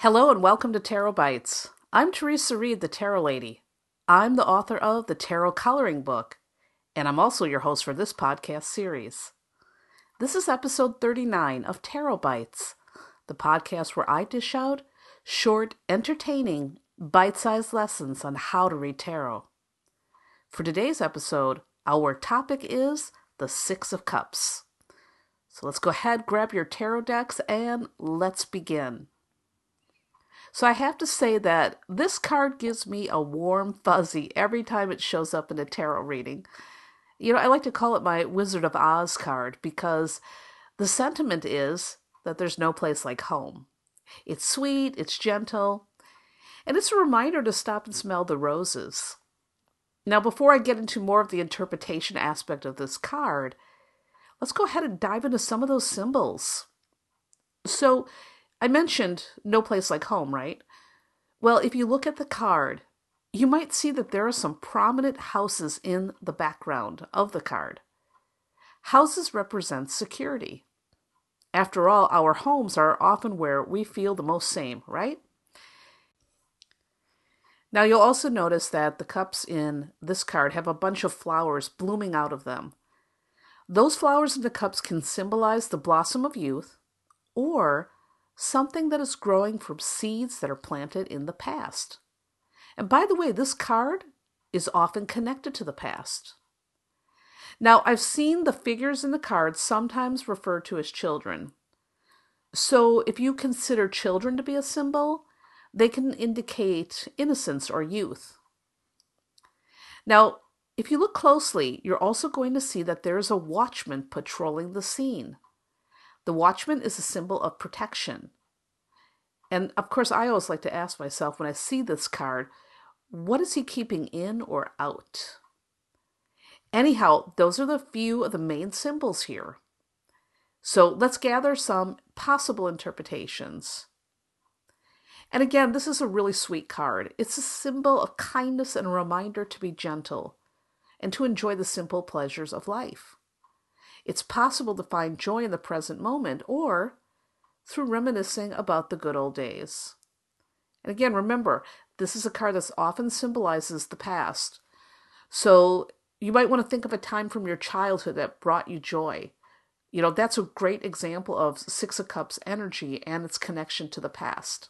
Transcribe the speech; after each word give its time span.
Hello 0.00 0.30
and 0.30 0.42
welcome 0.42 0.74
to 0.74 0.78
Tarot 0.78 1.12
Bites. 1.12 1.70
I'm 1.90 2.12
Theresa 2.12 2.54
Reed, 2.58 2.82
the 2.82 2.86
Tarot 2.86 3.22
Lady. 3.22 3.62
I'm 4.06 4.36
the 4.36 4.46
author 4.46 4.76
of 4.76 5.06
the 5.06 5.14
Tarot 5.14 5.52
Coloring 5.52 6.02
Book, 6.02 6.36
and 6.94 7.08
I'm 7.08 7.18
also 7.18 7.46
your 7.46 7.60
host 7.60 7.82
for 7.82 7.94
this 7.94 8.12
podcast 8.12 8.64
series. 8.64 9.32
This 10.20 10.34
is 10.34 10.50
episode 10.50 11.00
39 11.00 11.64
of 11.64 11.80
Tarot 11.80 12.18
Bites, 12.18 12.74
the 13.26 13.34
podcast 13.34 13.96
where 13.96 14.08
I 14.08 14.24
dish 14.24 14.54
out 14.54 14.82
short, 15.24 15.76
entertaining, 15.88 16.78
bite 16.98 17.38
sized 17.38 17.72
lessons 17.72 18.22
on 18.22 18.34
how 18.34 18.68
to 18.68 18.76
read 18.76 18.98
tarot. 18.98 19.44
For 20.50 20.62
today's 20.62 21.00
episode, 21.00 21.62
our 21.86 22.12
topic 22.12 22.66
is 22.68 23.12
the 23.38 23.48
Six 23.48 23.94
of 23.94 24.04
Cups. 24.04 24.64
So 25.48 25.64
let's 25.64 25.78
go 25.78 25.88
ahead, 25.88 26.26
grab 26.26 26.52
your 26.52 26.66
tarot 26.66 27.00
decks, 27.00 27.40
and 27.48 27.88
let's 27.98 28.44
begin. 28.44 29.06
So 30.56 30.66
I 30.66 30.72
have 30.72 30.96
to 30.98 31.06
say 31.06 31.36
that 31.36 31.80
this 31.86 32.18
card 32.18 32.58
gives 32.58 32.86
me 32.86 33.10
a 33.10 33.20
warm 33.20 33.78
fuzzy 33.84 34.34
every 34.34 34.62
time 34.62 34.90
it 34.90 35.02
shows 35.02 35.34
up 35.34 35.50
in 35.50 35.58
a 35.58 35.66
tarot 35.66 36.00
reading. 36.00 36.46
You 37.18 37.34
know, 37.34 37.38
I 37.38 37.46
like 37.46 37.62
to 37.64 37.70
call 37.70 37.94
it 37.94 38.02
my 38.02 38.24
Wizard 38.24 38.64
of 38.64 38.74
Oz 38.74 39.18
card 39.18 39.58
because 39.60 40.18
the 40.78 40.88
sentiment 40.88 41.44
is 41.44 41.98
that 42.24 42.38
there's 42.38 42.56
no 42.56 42.72
place 42.72 43.04
like 43.04 43.20
home. 43.20 43.66
It's 44.24 44.48
sweet, 44.48 44.94
it's 44.96 45.18
gentle, 45.18 45.88
and 46.64 46.74
it's 46.74 46.90
a 46.90 46.96
reminder 46.96 47.42
to 47.42 47.52
stop 47.52 47.84
and 47.84 47.94
smell 47.94 48.24
the 48.24 48.38
roses. 48.38 49.16
Now, 50.06 50.20
before 50.20 50.54
I 50.54 50.58
get 50.58 50.78
into 50.78 51.00
more 51.00 51.20
of 51.20 51.28
the 51.28 51.40
interpretation 51.40 52.16
aspect 52.16 52.64
of 52.64 52.76
this 52.76 52.96
card, 52.96 53.56
let's 54.40 54.52
go 54.52 54.64
ahead 54.64 54.84
and 54.84 54.98
dive 54.98 55.26
into 55.26 55.38
some 55.38 55.62
of 55.62 55.68
those 55.68 55.86
symbols. 55.86 56.68
So, 57.66 58.06
I 58.60 58.68
mentioned 58.68 59.26
no 59.44 59.62
place 59.62 59.90
like 59.90 60.04
home, 60.04 60.34
right? 60.34 60.62
Well, 61.40 61.58
if 61.58 61.74
you 61.74 61.86
look 61.86 62.06
at 62.06 62.16
the 62.16 62.24
card, 62.24 62.82
you 63.32 63.46
might 63.46 63.72
see 63.72 63.90
that 63.90 64.10
there 64.10 64.26
are 64.26 64.32
some 64.32 64.58
prominent 64.58 65.18
houses 65.18 65.78
in 65.84 66.12
the 66.22 66.32
background 66.32 67.06
of 67.12 67.32
the 67.32 67.40
card. 67.40 67.80
Houses 68.82 69.34
represent 69.34 69.90
security. 69.90 70.64
After 71.52 71.88
all, 71.88 72.08
our 72.10 72.34
homes 72.34 72.76
are 72.76 73.02
often 73.02 73.36
where 73.36 73.62
we 73.62 73.84
feel 73.84 74.14
the 74.14 74.22
most 74.22 74.48
same, 74.48 74.82
right? 74.86 75.18
Now, 77.72 77.82
you'll 77.82 78.00
also 78.00 78.28
notice 78.28 78.68
that 78.70 78.98
the 78.98 79.04
cups 79.04 79.44
in 79.44 79.90
this 80.00 80.24
card 80.24 80.54
have 80.54 80.66
a 80.66 80.74
bunch 80.74 81.04
of 81.04 81.12
flowers 81.12 81.68
blooming 81.68 82.14
out 82.14 82.32
of 82.32 82.44
them. 82.44 82.72
Those 83.68 83.96
flowers 83.96 84.36
in 84.36 84.42
the 84.42 84.50
cups 84.50 84.80
can 84.80 85.02
symbolize 85.02 85.68
the 85.68 85.76
blossom 85.76 86.24
of 86.24 86.36
youth 86.36 86.78
or 87.34 87.90
something 88.36 88.90
that 88.90 89.00
is 89.00 89.16
growing 89.16 89.58
from 89.58 89.78
seeds 89.78 90.38
that 90.40 90.50
are 90.50 90.56
planted 90.56 91.06
in 91.08 91.26
the 91.26 91.32
past. 91.32 91.98
And 92.76 92.88
by 92.88 93.06
the 93.06 93.14
way, 93.14 93.32
this 93.32 93.54
card 93.54 94.04
is 94.52 94.70
often 94.74 95.06
connected 95.06 95.54
to 95.54 95.64
the 95.64 95.72
past. 95.72 96.34
Now, 97.58 97.82
I've 97.86 98.00
seen 98.00 98.44
the 98.44 98.52
figures 98.52 99.02
in 99.02 99.10
the 99.10 99.18
cards 99.18 99.58
sometimes 99.58 100.28
referred 100.28 100.66
to 100.66 100.78
as 100.78 100.90
children. 100.90 101.52
So, 102.54 103.00
if 103.06 103.18
you 103.18 103.34
consider 103.34 103.88
children 103.88 104.36
to 104.36 104.42
be 104.42 104.54
a 104.54 104.62
symbol, 104.62 105.24
they 105.72 105.88
can 105.88 106.12
indicate 106.12 107.08
innocence 107.16 107.70
or 107.70 107.82
youth. 107.82 108.36
Now, 110.06 110.38
if 110.76 110.90
you 110.90 110.98
look 110.98 111.14
closely, 111.14 111.80
you're 111.82 112.02
also 112.02 112.28
going 112.28 112.52
to 112.54 112.60
see 112.60 112.82
that 112.82 113.02
there 113.02 113.16
is 113.16 113.30
a 113.30 113.36
watchman 113.36 114.04
patrolling 114.10 114.72
the 114.72 114.82
scene. 114.82 115.38
The 116.26 116.32
watchman 116.32 116.82
is 116.82 116.98
a 116.98 117.02
symbol 117.02 117.40
of 117.40 117.58
protection. 117.58 118.30
And 119.50 119.72
of 119.76 119.88
course, 119.88 120.10
I 120.10 120.26
always 120.26 120.50
like 120.50 120.62
to 120.62 120.74
ask 120.74 121.00
myself 121.00 121.38
when 121.38 121.48
I 121.48 121.52
see 121.52 121.80
this 121.80 122.08
card, 122.08 122.48
what 123.10 123.40
is 123.40 123.54
he 123.54 123.62
keeping 123.62 124.08
in 124.08 124.42
or 124.42 124.72
out? 124.78 125.38
Anyhow, 126.72 127.32
those 127.36 127.60
are 127.60 127.66
the 127.66 127.78
few 127.78 128.24
of 128.24 128.32
the 128.32 128.38
main 128.38 128.72
symbols 128.72 129.22
here. 129.22 129.58
So 130.62 130.88
let's 130.88 131.16
gather 131.16 131.54
some 131.54 131.96
possible 132.16 132.66
interpretations. 132.66 133.86
And 135.30 135.44
again, 135.44 135.70
this 135.70 135.86
is 135.86 136.00
a 136.00 136.08
really 136.08 136.32
sweet 136.32 136.68
card. 136.68 137.14
It's 137.18 137.38
a 137.38 137.42
symbol 137.42 138.00
of 138.00 138.16
kindness 138.16 138.74
and 138.74 138.88
a 138.88 138.90
reminder 138.90 139.44
to 139.44 139.60
be 139.60 139.70
gentle 139.70 140.36
and 140.98 141.12
to 141.12 141.24
enjoy 141.24 141.54
the 141.54 141.64
simple 141.64 142.02
pleasures 142.02 142.52
of 142.52 142.66
life. 142.66 143.16
It's 144.06 144.22
possible 144.22 144.74
to 144.76 144.84
find 144.84 145.18
joy 145.18 145.44
in 145.44 145.50
the 145.50 145.58
present 145.58 146.00
moment 146.00 146.42
or 146.46 146.96
through 147.66 147.86
reminiscing 147.86 148.52
about 148.52 148.88
the 148.88 148.96
good 148.96 149.16
old 149.16 149.34
days. 149.34 149.96
And 150.84 150.92
again, 150.92 151.12
remember, 151.12 151.64
this 151.98 152.14
is 152.14 152.24
a 152.24 152.30
card 152.30 152.54
that 152.54 152.70
often 152.78 153.10
symbolizes 153.10 153.88
the 153.88 153.96
past. 153.96 154.60
So 155.28 155.88
you 156.20 156.30
might 156.30 156.48
want 156.48 156.62
to 156.62 156.68
think 156.68 156.84
of 156.84 156.92
a 156.92 156.98
time 156.98 157.28
from 157.28 157.48
your 157.48 157.56
childhood 157.56 158.14
that 158.14 158.40
brought 158.40 158.68
you 158.68 158.78
joy. 158.78 159.32
You 159.90 160.02
know, 160.02 160.12
that's 160.12 160.38
a 160.38 160.42
great 160.42 160.84
example 160.84 161.36
of 161.36 161.58
Six 161.58 161.98
of 161.98 162.06
Cups 162.06 162.38
energy 162.46 163.04
and 163.06 163.24
its 163.24 163.38
connection 163.38 163.88
to 163.90 164.00
the 164.00 164.08
past. 164.08 164.68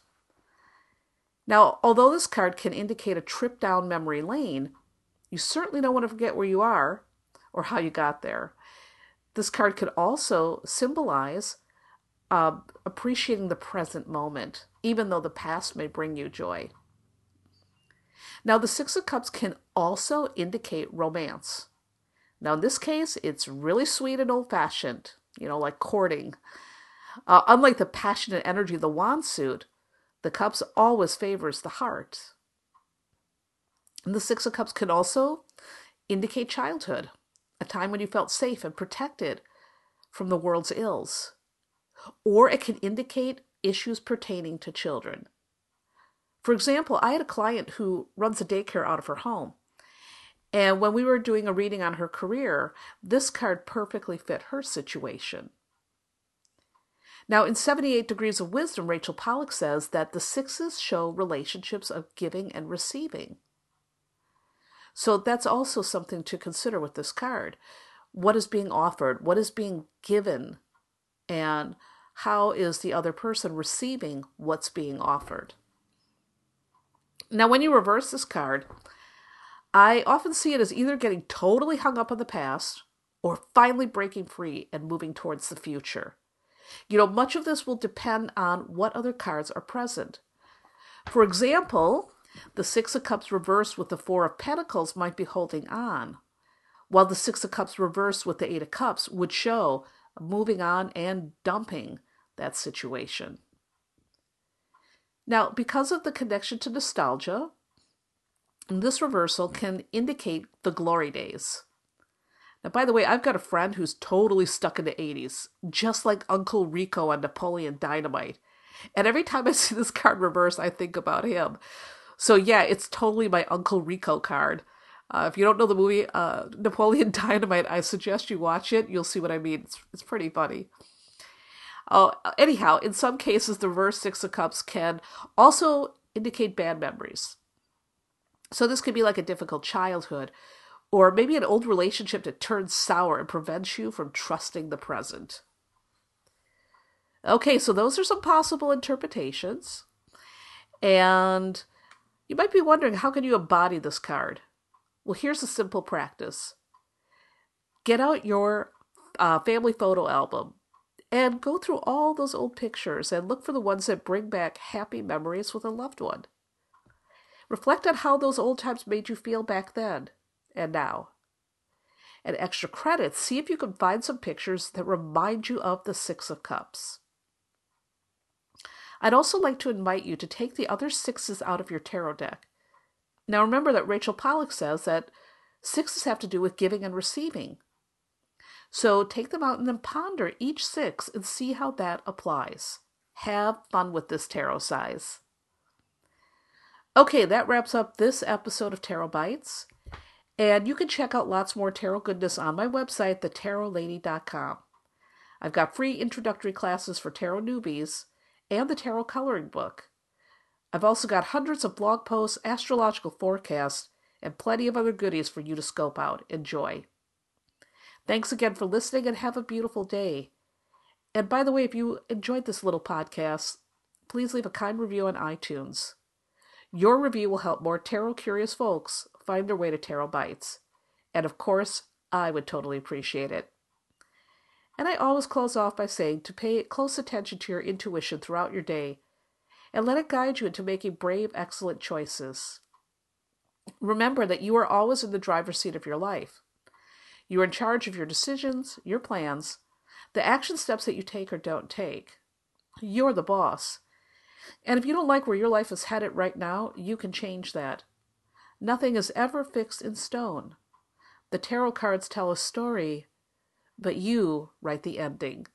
Now, 1.45 1.77
although 1.83 2.11
this 2.11 2.27
card 2.27 2.57
can 2.57 2.73
indicate 2.73 3.17
a 3.17 3.21
trip 3.21 3.59
down 3.59 3.87
memory 3.87 4.23
lane, 4.23 4.71
you 5.29 5.37
certainly 5.37 5.79
don't 5.79 5.93
want 5.93 6.05
to 6.05 6.09
forget 6.09 6.35
where 6.35 6.47
you 6.47 6.61
are 6.61 7.03
or 7.53 7.63
how 7.63 7.77
you 7.77 7.91
got 7.91 8.23
there. 8.23 8.53
This 9.37 9.51
card 9.51 9.75
could 9.75 9.89
also 9.89 10.63
symbolize 10.65 11.57
uh, 12.31 12.57
appreciating 12.87 13.49
the 13.49 13.55
present 13.55 14.09
moment, 14.09 14.65
even 14.81 15.11
though 15.11 15.19
the 15.19 15.29
past 15.29 15.75
may 15.75 15.85
bring 15.85 16.17
you 16.17 16.27
joy. 16.27 16.69
Now, 18.43 18.57
the 18.57 18.67
Six 18.67 18.95
of 18.95 19.05
Cups 19.05 19.29
can 19.29 19.53
also 19.75 20.29
indicate 20.35 20.91
romance. 20.91 21.67
Now, 22.41 22.53
in 22.53 22.61
this 22.61 22.79
case, 22.79 23.15
it's 23.21 23.47
really 23.47 23.85
sweet 23.85 24.19
and 24.19 24.31
old 24.31 24.49
fashioned, 24.49 25.11
you 25.39 25.47
know, 25.47 25.59
like 25.59 25.77
courting. 25.77 26.33
Uh, 27.27 27.41
unlike 27.47 27.77
the 27.77 27.85
passionate 27.85 28.41
energy 28.43 28.73
of 28.73 28.81
the 28.81 28.89
wand 28.89 29.23
suit, 29.23 29.65
the 30.23 30.31
cups 30.31 30.63
always 30.75 31.15
favors 31.15 31.61
the 31.61 31.77
heart. 31.77 32.33
And 34.03 34.15
the 34.15 34.19
Six 34.19 34.47
of 34.47 34.53
Cups 34.53 34.73
can 34.73 34.89
also 34.89 35.43
indicate 36.09 36.49
childhood 36.49 37.11
a 37.59 37.65
time 37.65 37.91
when 37.91 37.99
you 37.99 38.07
felt 38.07 38.31
safe 38.31 38.63
and 38.63 38.75
protected 38.75 39.41
from 40.11 40.29
the 40.29 40.37
world's 40.37 40.71
ills. 40.75 41.33
Or 42.23 42.49
it 42.49 42.61
can 42.61 42.77
indicate 42.77 43.41
issues 43.63 43.99
pertaining 43.99 44.59
to 44.59 44.71
children. 44.71 45.27
For 46.43 46.53
example, 46.53 46.99
I 47.01 47.11
had 47.11 47.21
a 47.21 47.25
client 47.25 47.71
who 47.71 48.07
runs 48.15 48.39
a 48.39 48.45
daycare 48.45 48.87
out 48.87 48.99
of 48.99 49.07
her 49.07 49.15
home. 49.15 49.53
And 50.53 50.79
when 50.79 50.93
we 50.93 51.03
were 51.03 51.19
doing 51.19 51.47
a 51.47 51.53
reading 51.53 51.81
on 51.81 51.95
her 51.95 52.07
career, 52.07 52.73
this 53.03 53.29
card 53.29 53.65
perfectly 53.65 54.17
fit 54.17 54.43
her 54.43 54.61
situation. 54.61 55.49
Now, 57.27 57.43
in 57.43 57.55
78 57.55 58.07
Degrees 58.07 58.39
of 58.39 58.53
Wisdom, 58.53 58.87
Rachel 58.87 59.13
Pollack 59.13 59.51
says 59.51 59.89
that 59.89 60.13
the 60.13 60.21
sixes 60.21 60.79
show 60.79 61.09
relationships 61.09 61.89
of 61.89 62.15
giving 62.15 62.51
and 62.53 62.69
receiving. 62.69 63.37
So 64.99 65.17
that's 65.17 65.45
also 65.45 65.83
something 65.83 66.23
to 66.23 66.39
consider 66.39 66.79
with 66.79 66.95
this 66.95 67.11
card. 67.11 67.55
What 68.13 68.35
is 68.35 68.47
being 68.47 68.71
offered? 68.71 69.23
What 69.23 69.37
is 69.37 69.51
being 69.51 69.85
given? 70.01 70.57
And 71.29 71.75
how 72.15 72.49
is 72.49 72.79
the 72.79 72.93
other 72.93 73.13
person 73.13 73.53
receiving 73.53 74.23
what's 74.37 74.69
being 74.69 74.99
offered? 74.99 75.53
Now, 77.29 77.47
when 77.47 77.61
you 77.61 77.71
reverse 77.71 78.09
this 78.09 78.25
card, 78.25 78.65
I 79.71 80.01
often 80.07 80.33
see 80.33 80.55
it 80.55 80.61
as 80.61 80.73
either 80.73 80.97
getting 80.97 81.21
totally 81.27 81.77
hung 81.77 81.99
up 81.99 82.11
on 82.11 82.17
the 82.17 82.25
past 82.25 82.81
or 83.21 83.43
finally 83.53 83.85
breaking 83.85 84.25
free 84.25 84.67
and 84.73 84.85
moving 84.85 85.13
towards 85.13 85.47
the 85.47 85.55
future. 85.55 86.15
You 86.89 86.97
know, 86.97 87.05
much 87.05 87.35
of 87.35 87.45
this 87.45 87.67
will 87.67 87.75
depend 87.75 88.31
on 88.35 88.61
what 88.61 88.95
other 88.95 89.13
cards 89.13 89.51
are 89.51 89.61
present. 89.61 90.21
For 91.07 91.21
example, 91.21 92.13
the 92.55 92.63
Six 92.63 92.95
of 92.95 93.03
Cups 93.03 93.31
reversed 93.31 93.77
with 93.77 93.89
the 93.89 93.97
Four 93.97 94.25
of 94.25 94.37
Pentacles 94.37 94.95
might 94.95 95.17
be 95.17 95.23
holding 95.23 95.67
on, 95.69 96.17
while 96.89 97.05
the 97.05 97.15
Six 97.15 97.43
of 97.43 97.51
Cups 97.51 97.79
reversed 97.79 98.25
with 98.25 98.39
the 98.39 98.51
Eight 98.51 98.61
of 98.61 98.71
Cups 98.71 99.09
would 99.09 99.31
show 99.31 99.85
moving 100.19 100.61
on 100.61 100.91
and 100.95 101.31
dumping 101.43 101.99
that 102.37 102.55
situation. 102.55 103.39
Now, 105.25 105.49
because 105.49 105.91
of 105.91 106.03
the 106.03 106.11
connection 106.11 106.57
to 106.59 106.69
nostalgia, 106.69 107.49
this 108.69 109.01
reversal 109.01 109.49
can 109.49 109.83
indicate 109.91 110.45
the 110.63 110.71
glory 110.71 111.11
days. 111.11 111.63
Now, 112.63 112.69
by 112.69 112.85
the 112.85 112.93
way, 112.93 113.05
I've 113.05 113.23
got 113.23 113.35
a 113.35 113.39
friend 113.39 113.75
who's 113.75 113.93
totally 113.93 114.45
stuck 114.45 114.79
in 114.79 114.85
the 114.85 114.91
80s, 114.91 115.47
just 115.69 116.05
like 116.05 116.25
Uncle 116.29 116.65
Rico 116.65 117.11
on 117.11 117.21
Napoleon 117.21 117.77
Dynamite. 117.79 118.39
And 118.95 119.07
every 119.07 119.23
time 119.23 119.47
I 119.47 119.51
see 119.51 119.75
this 119.75 119.91
card 119.91 120.19
reverse, 120.19 120.59
I 120.59 120.69
think 120.69 120.95
about 120.95 121.25
him. 121.25 121.57
So 122.17 122.35
yeah, 122.35 122.63
it's 122.63 122.89
totally 122.89 123.29
my 123.29 123.45
Uncle 123.45 123.81
Rico 123.81 124.19
card. 124.19 124.63
Uh, 125.09 125.29
if 125.31 125.37
you 125.37 125.45
don't 125.45 125.57
know 125.57 125.67
the 125.67 125.75
movie 125.75 126.05
uh, 126.13 126.45
Napoleon 126.57 127.11
Dynamite, 127.11 127.69
I 127.69 127.81
suggest 127.81 128.29
you 128.29 128.39
watch 128.39 128.73
it. 128.73 128.89
You'll 128.89 129.03
see 129.03 129.19
what 129.19 129.31
I 129.31 129.37
mean. 129.37 129.61
It's, 129.61 129.79
it's 129.93 130.03
pretty 130.03 130.29
funny. 130.29 130.67
Oh, 131.89 132.11
anyhow, 132.37 132.79
in 132.79 132.91
some 132.91 133.17
cases, 133.17 133.59
the 133.59 133.69
reverse 133.69 133.99
Six 133.99 134.23
of 134.23 134.31
Cups 134.31 134.61
can 134.61 134.99
also 135.37 135.93
indicate 136.15 136.55
bad 136.55 136.79
memories. 136.79 137.37
So 138.51 138.67
this 138.67 138.81
could 138.81 138.93
be 138.93 139.03
like 139.03 139.17
a 139.17 139.21
difficult 139.21 139.63
childhood, 139.63 140.31
or 140.91 141.11
maybe 141.11 141.37
an 141.37 141.43
old 141.45 141.65
relationship 141.65 142.23
that 142.23 142.41
turns 142.41 142.73
sour 142.73 143.19
and 143.19 143.27
prevents 143.27 143.77
you 143.77 143.91
from 143.91 144.11
trusting 144.11 144.69
the 144.69 144.77
present. 144.77 145.43
Okay, 147.23 147.59
so 147.59 147.71
those 147.71 147.97
are 147.97 148.03
some 148.03 148.21
possible 148.21 148.71
interpretations. 148.71 149.85
And 150.81 151.63
you 152.27 152.35
might 152.35 152.51
be 152.51 152.61
wondering 152.61 152.95
how 152.95 153.11
can 153.11 153.23
you 153.23 153.35
embody 153.35 153.79
this 153.79 153.99
card? 153.99 154.41
Well, 155.05 155.13
here's 155.13 155.43
a 155.43 155.47
simple 155.47 155.81
practice. 155.81 156.55
Get 157.85 157.99
out 157.99 158.25
your 158.25 158.71
uh, 159.17 159.39
family 159.39 159.73
photo 159.73 160.09
album 160.09 160.55
and 161.11 161.39
go 161.39 161.57
through 161.57 161.79
all 161.83 162.13
those 162.13 162.35
old 162.35 162.55
pictures 162.55 163.11
and 163.11 163.27
look 163.27 163.45
for 163.45 163.53
the 163.53 163.61
ones 163.61 163.85
that 163.85 164.03
bring 164.03 164.29
back 164.29 164.57
happy 164.57 165.01
memories 165.01 165.53
with 165.53 165.63
a 165.63 165.69
loved 165.69 166.01
one. 166.01 166.25
Reflect 167.49 167.87
on 167.87 167.95
how 167.95 168.17
those 168.17 168.37
old 168.37 168.59
times 168.59 168.85
made 168.85 169.07
you 169.07 169.15
feel 169.15 169.41
back 169.41 169.73
then 169.73 170.09
and 170.53 170.73
now. 170.73 171.09
And 172.25 172.35
extra 172.37 172.67
credit, 172.67 173.15
see 173.15 173.37
if 173.37 173.49
you 173.49 173.55
can 173.55 173.71
find 173.71 174.03
some 174.03 174.17
pictures 174.17 174.71
that 174.71 174.83
remind 174.83 175.47
you 175.47 175.61
of 175.61 175.85
the 175.85 175.93
Six 175.93 176.29
of 176.29 176.43
Cups. 176.43 176.99
I'd 179.01 179.13
also 179.13 179.39
like 179.39 179.59
to 179.59 179.69
invite 179.69 180.05
you 180.05 180.15
to 180.15 180.27
take 180.27 180.55
the 180.55 180.67
other 180.67 180.89
sixes 180.89 181.41
out 181.43 181.61
of 181.61 181.69
your 181.69 181.79
tarot 181.79 182.13
deck. 182.13 182.47
Now 183.27 183.41
remember 183.41 183.71
that 183.73 183.87
Rachel 183.87 184.13
Pollack 184.13 184.51
says 184.51 184.85
that 184.85 185.11
sixes 185.61 186.05
have 186.05 186.19
to 186.19 186.27
do 186.27 186.41
with 186.41 186.57
giving 186.57 186.83
and 186.83 186.95
receiving. 186.95 187.57
So 188.71 189.03
take 189.03 189.29
them 189.29 189.43
out 189.43 189.59
and 189.59 189.67
then 189.67 189.79
ponder 189.79 190.33
each 190.39 190.65
six 190.65 191.09
and 191.13 191.25
see 191.25 191.53
how 191.53 191.71
that 191.71 192.01
applies. 192.05 192.79
Have 193.21 193.57
fun 193.71 193.91
with 193.91 194.09
this 194.09 194.27
tarot 194.27 194.59
size. 194.59 195.19
Okay, 196.95 197.25
that 197.25 197.47
wraps 197.47 197.75
up 197.75 197.97
this 197.97 198.23
episode 198.25 198.73
of 198.73 198.81
Tarot 198.81 199.09
Bites. 199.09 199.67
And 200.39 200.67
you 200.67 200.75
can 200.75 200.87
check 200.87 201.15
out 201.15 201.29
lots 201.29 201.55
more 201.55 201.71
tarot 201.71 202.01
goodness 202.01 202.37
on 202.37 202.55
my 202.55 202.67
website, 202.67 203.21
thetarotlady.com. 203.21 204.57
I've 205.41 205.53
got 205.53 205.75
free 205.75 205.93
introductory 205.93 206.51
classes 206.51 206.99
for 206.99 207.11
tarot 207.11 207.41
newbies 207.41 208.05
and 208.49 208.69
the 208.69 208.75
tarot 208.75 209.05
coloring 209.05 209.47
book. 209.47 209.89
I've 210.73 210.83
also 210.83 211.07
got 211.07 211.25
hundreds 211.25 211.63
of 211.63 211.75
blog 211.75 212.05
posts, 212.05 212.37
astrological 212.43 213.11
forecasts, 213.11 213.89
and 214.21 214.37
plenty 214.37 214.67
of 214.67 214.75
other 214.75 214.91
goodies 214.91 215.29
for 215.29 215.41
you 215.41 215.55
to 215.55 215.61
scope 215.61 215.97
out. 215.97 216.23
Enjoy. 216.29 216.83
Thanks 218.05 218.31
again 218.31 218.55
for 218.55 218.65
listening 218.65 219.07
and 219.07 219.17
have 219.17 219.37
a 219.37 219.43
beautiful 219.43 219.83
day. 219.83 220.31
And 221.13 221.29
by 221.29 221.43
the 221.43 221.51
way, 221.51 221.63
if 221.63 221.75
you 221.75 221.99
enjoyed 222.09 222.45
this 222.45 222.63
little 222.63 222.79
podcast, 222.79 223.57
please 224.07 224.33
leave 224.33 224.45
a 224.45 224.49
kind 224.49 224.79
review 224.79 225.07
on 225.07 225.15
iTunes. 225.15 225.93
Your 226.73 226.99
review 226.99 227.29
will 227.29 227.39
help 227.39 227.61
more 227.61 227.79
tarot 227.79 228.15
curious 228.15 228.53
folks 228.53 229.07
find 229.25 229.47
their 229.47 229.55
way 229.55 229.71
to 229.71 229.77
Tarot 229.77 230.07
Bites. 230.07 230.59
And 231.13 231.25
of 231.25 231.37
course, 231.37 231.83
I 232.11 232.31
would 232.31 232.45
totally 232.45 232.77
appreciate 232.77 233.31
it. 233.31 233.51
And 234.77 234.87
I 234.87 234.95
always 234.95 235.25
close 235.25 235.55
off 235.55 235.75
by 235.75 235.87
saying 235.87 236.21
to 236.21 236.33
pay 236.33 236.61
close 236.63 236.99
attention 236.99 237.39
to 237.39 237.51
your 237.51 237.61
intuition 237.61 238.19
throughout 238.19 238.53
your 238.53 238.61
day 238.61 238.99
and 239.73 239.85
let 239.85 239.97
it 239.97 240.07
guide 240.07 240.39
you 240.39 240.47
into 240.47 240.63
making 240.63 240.93
brave, 240.93 241.31
excellent 241.33 241.79
choices. 241.79 242.59
Remember 243.81 244.25
that 244.25 244.41
you 244.41 244.55
are 244.55 244.65
always 244.65 245.03
in 245.03 245.11
the 245.11 245.19
driver's 245.19 245.59
seat 245.59 245.75
of 245.75 245.85
your 245.85 245.97
life. 245.97 246.41
You 247.27 247.41
are 247.41 247.45
in 247.45 247.51
charge 247.51 247.87
of 247.87 247.95
your 247.95 248.05
decisions, 248.05 248.79
your 248.83 248.99
plans, 248.99 249.57
the 250.13 250.25
action 250.25 250.57
steps 250.57 250.85
that 250.85 250.95
you 250.95 251.03
take 251.03 251.33
or 251.33 251.37
don't 251.37 251.69
take. 251.69 252.19
You're 252.81 253.13
the 253.13 253.23
boss. 253.23 253.79
And 254.65 254.79
if 254.79 254.85
you 254.85 254.93
don't 254.93 255.07
like 255.07 255.27
where 255.27 255.35
your 255.35 255.49
life 255.49 255.71
is 255.71 255.85
headed 255.85 256.15
right 256.15 256.35
now, 256.35 256.71
you 256.75 256.95
can 256.95 257.11
change 257.11 257.53
that. 257.53 257.83
Nothing 258.61 258.95
is 258.95 259.11
ever 259.15 259.43
fixed 259.43 259.81
in 259.81 259.95
stone. 259.95 260.55
The 261.31 261.37
tarot 261.37 261.73
cards 261.73 262.07
tell 262.07 262.31
a 262.31 262.37
story, 262.37 263.07
but 263.79 263.95
you 263.97 264.51
write 264.61 264.83
the 264.83 264.99
ending. 264.99 265.47